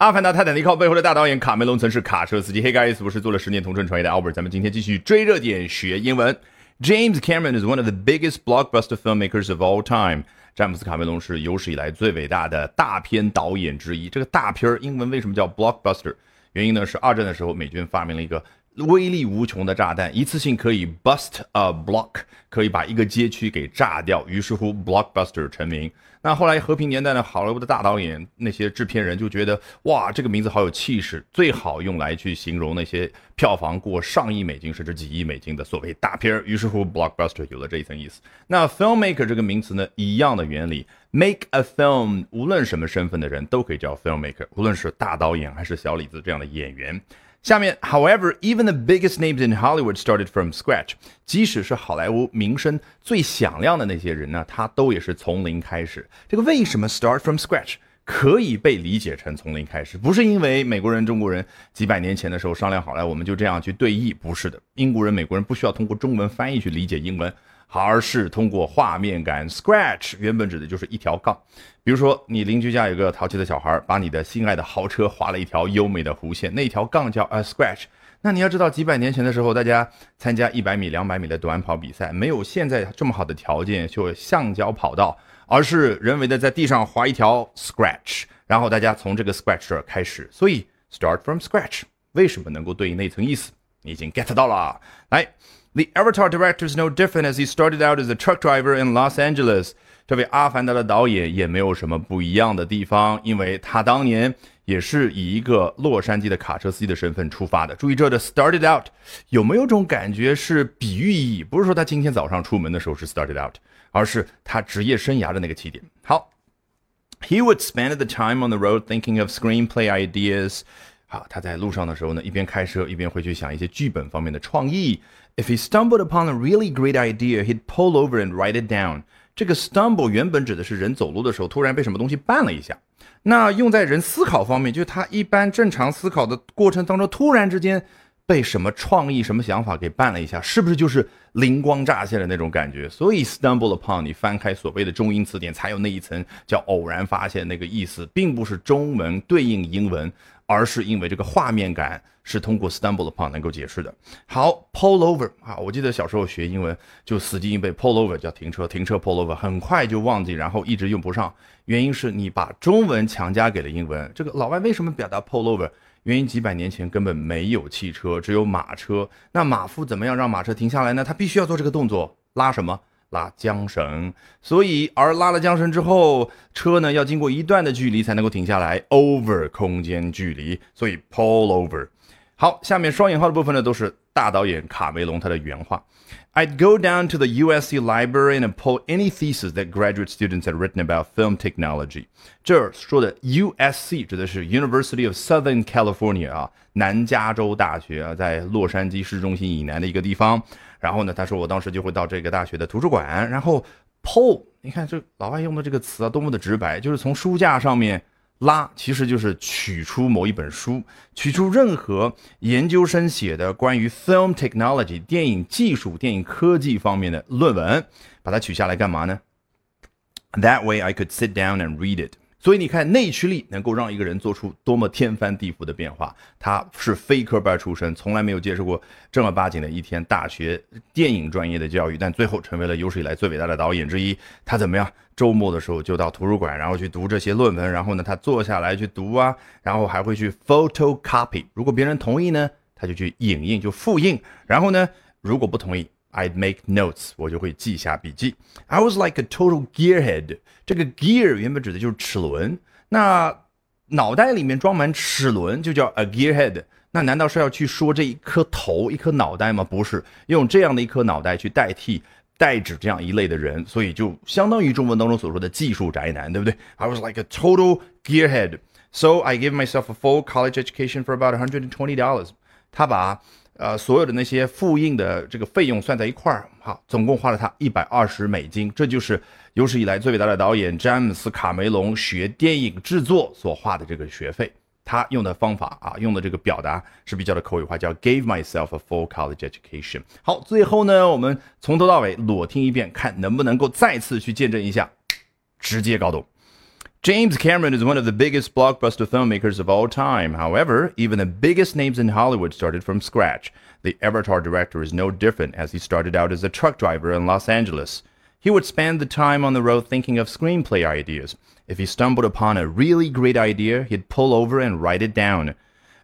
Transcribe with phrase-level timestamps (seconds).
[0.00, 2.62] 阿凡达泰坦尼克号背后的大导演卡梅隆曾是卡车司机。
[2.62, 6.34] Hey guys，我是做了十年同城创业的 Albert，咱们今天继续追热点学英文。
[6.80, 10.24] James Cameron is one of the biggest blockbuster filmmakers of all time。
[10.54, 14.08] 詹姆斯卡梅隆是有史以来最伟大的大片导演之一。
[14.08, 16.14] 这个大片儿英文为什么叫 blockbuster？
[16.54, 18.42] 原因呢是二战的时候美军发明了一个。
[18.80, 24.24] 威力无穷的炸弹，一次性可以 bust a block，可以把一个街区给炸掉。
[24.26, 25.90] 于是乎，blockbuster 成名。
[26.22, 36.42] 那后来和平年代呢，好莱坞的大导演那些制片人就觉得，哇，这个名字好有气势，最好用来去形容那些票房过上亿美金甚至几亿美金的所谓大片儿。
[36.44, 38.20] 于是乎，blockbuster 有了这一层意思。
[38.46, 47.00] 那 filmmaker 这个名词呢，一样的原理，make a film，无论什么身份的人都可以叫 filmmaker，无论是大导演还是小李子这样的演员。
[47.42, 50.90] 下面，However, even the biggest names in Hollywood started from scratch。
[51.24, 56.06] 即使是好莱坞名声最响亮的那些人呢，他都也是从零开始。
[56.28, 59.96] 这个为什么 start from scratch 可以被理解成从零开始？
[59.96, 64.60] 不是因为美国人、中国人几百年前的时候商量好了，我们就这样去对译，不是的。
[64.74, 67.32] 英国人、美国人不需要通过中文翻译去理解英文。
[67.72, 71.36] 而是通过画面感，scratch 原本指的就是一条杠。
[71.82, 77.84] 比如说，你邻居家有个淘气的小孩，把你的心爱的豪车划了一条优美的弧线，那条杠叫 a scratch。
[78.22, 90.28] 那你要知道，几百年前的时候，大家参加一百米、两百米的短跑比赛，没有现在这么好的条件，就橡胶跑道，而是人为的在地上划一条 scratch，然后大家从这个 scratch 这儿开始。
[90.30, 93.52] 所以 start from scratch 为什么能够对应那层意思？
[93.82, 94.78] 你已经 get 到了。
[95.10, 95.26] 来。
[95.72, 99.20] The Avatar director is no different as he started out as a truck driver in Los
[99.20, 99.70] Angeles。
[100.04, 107.76] 这位《阿凡达》的导演也没有什么不一样的地方，因为他当年也是以一个洛杉矶的卡车司机的身份出发的。
[107.76, 108.86] 注意这的 started out
[109.28, 111.44] 有没有种感觉是比喻意义？
[111.44, 113.54] 不是说他今天早上出门的时候是 started out，
[113.92, 115.84] 而是他职业生涯的那个起点。
[116.02, 116.32] 好
[117.20, 120.62] ，He would spend the time on the road thinking of screenplay ideas。
[121.06, 125.00] 好，他在路上的时候呢，一边开车一边会去想一些剧本方面的创意。
[125.36, 129.04] If he stumbled upon a really great idea, he'd pull over and write it down.
[129.34, 132.76] 这个 stumble 原本指的是人走路的时候突然被什么东西绊了一下。
[133.22, 137.82] 那用在人思考方面，就是他一般正常思考的过程当中，突然之间
[138.30, 142.88] 被什么创意、什么想法给绊了一下，是不是就是灵光乍现的那种感觉？
[142.88, 150.12] 所以 stumble upon 你翻开所谓的中英词典，才有那一层叫偶然发现那个意思，并不是中文对应英文。
[150.46, 153.94] 而是因为这个画面感是通过 stumble upon 能够解释的。
[154.26, 161.32] 好，pull over 啊，我记得小时候学英文就死记硬背 pull over 叫停车，停车 pull over 很快就忘记，然后一直用不上。
[161.66, 164.10] 原因是你把中文强加给了英文。
[164.12, 165.70] 这个老外为什么表达 pull over？
[166.04, 169.08] 原因几百年前根本没有汽车，只有马车。
[169.32, 171.04] 那马夫怎么样让马车停下来呢？
[171.04, 172.80] 他必须要做这个动作，拉什么？
[173.10, 181.88] 拉缰绳，所以而拉了缰绳之后，车呢要经过一段的距离才能够停下来，over 空间距离，所以 pull over。
[182.40, 185.84] 好，下面双引号的部分呢都是大导演卡梅隆他的原话。
[186.32, 190.80] I'd go down to the USC library and pull any thesis that graduate students had written
[190.80, 192.06] about film technology。
[192.42, 200.42] 这儿说的 USC 指的是 University of Southern California 啊，南加州大学啊，在洛杉矶市中心以南的一个地方。
[200.78, 203.62] 然后呢，他说我当时就会到这个大学的图书馆，然后
[204.02, 208.02] pull，你看这老外用的这个词啊，多么的直白，就是从书架上面
[208.40, 210.82] 拉，其实就是取出某一本书，
[211.14, 217.86] 取出任何研究生写的关于 film technology 电影技术、电影科技方面的论文，
[218.22, 219.20] 把它取下来干嘛呢
[220.32, 222.14] ？That way I could sit down and read it.
[222.42, 226.16] 所以你看，内驱力能够让一个人做出多么天翻地覆的变化。
[226.38, 228.80] 他是非科班出身，从来没有接受过
[229.12, 230.58] 正儿八经的一天大学
[230.94, 234.16] 电影专业的教育，但最后成为了有史以来最伟大的导演之一。
[234.42, 234.90] 他怎么样？
[235.14, 241.44] 周末的时候就到图书馆，然后去读这些论文，然后呢，他坐下来去读啊，然后还会去 photocopy。
[241.52, 244.18] 如果别人同意呢，他就去影印，就复印。
[244.46, 244.88] 然后呢，
[245.20, 245.86] 如果不同意。
[246.11, 248.35] I'd make notes，我就会记下笔记。
[248.67, 250.37] I was like a total gearhead。
[250.65, 252.57] 这个 gear 原本指的就是齿轮，
[252.89, 253.37] 那
[253.87, 256.63] 脑袋里面装满齿轮就叫 a gearhead。
[256.91, 259.63] 那难道是要去说这一颗头、一颗脑袋吗？
[259.63, 262.01] 不是，用这样的一颗脑袋去代替
[262.37, 266.55] 代指这样一类的人，所以就相当于中文当中所说的技术宅男，对不对？
[266.77, 271.63] I was like a total gearhead。So I gave myself a full college education for about hundred
[271.63, 272.29] and twenty dollars。
[272.71, 273.21] 他把
[273.60, 278.72] 呃，所有的那些复印的这个费用算在一块儿，好，总共花了他一百二十美金。
[278.74, 279.22] 这就是
[279.52, 284.50] 有史以来最伟大的导演詹姆斯·卡梅隆学电影制作所花的这个学费。
[284.82, 290.00] 他用的方法啊，用的这个表达是比较的口语化，叫 “gave myself a full college education”。
[290.22, 294.90] 好，最后呢，我们从头到尾裸听一遍，看能不能够再次去见证一下，
[295.58, 296.24] 直接搞懂。
[297.02, 300.34] James Cameron is one of the biggest blockbuster filmmakers of all time.
[300.34, 303.54] However, even the biggest names in Hollywood started from scratch.
[303.80, 307.24] The Avatar director is no different as he started out as a truck driver in
[307.24, 308.02] Los Angeles.
[308.38, 311.36] He would spend the time on the road thinking of screenplay ideas.
[311.66, 315.54] If he stumbled upon a really great idea, he'd pull over and write it down.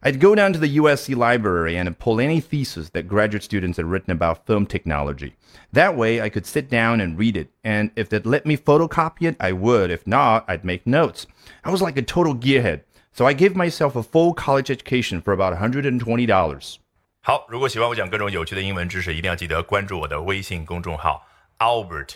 [0.05, 3.85] I'd go down to the USC library and pull any thesis that graduate students had
[3.85, 5.35] written about film technology.
[5.73, 9.27] That way, I could sit down and read it, and if they'd let me photocopy
[9.27, 9.91] it, I would.
[9.91, 11.27] If not, I'd make notes.
[11.63, 12.81] I was like a total gearhead,
[13.13, 16.77] so I gave myself a full college education for about $120.
[17.23, 21.27] 好，如果喜欢我讲各种有趣的英文知识，一定要记得关注我的微信公众号
[21.59, 22.15] Albert。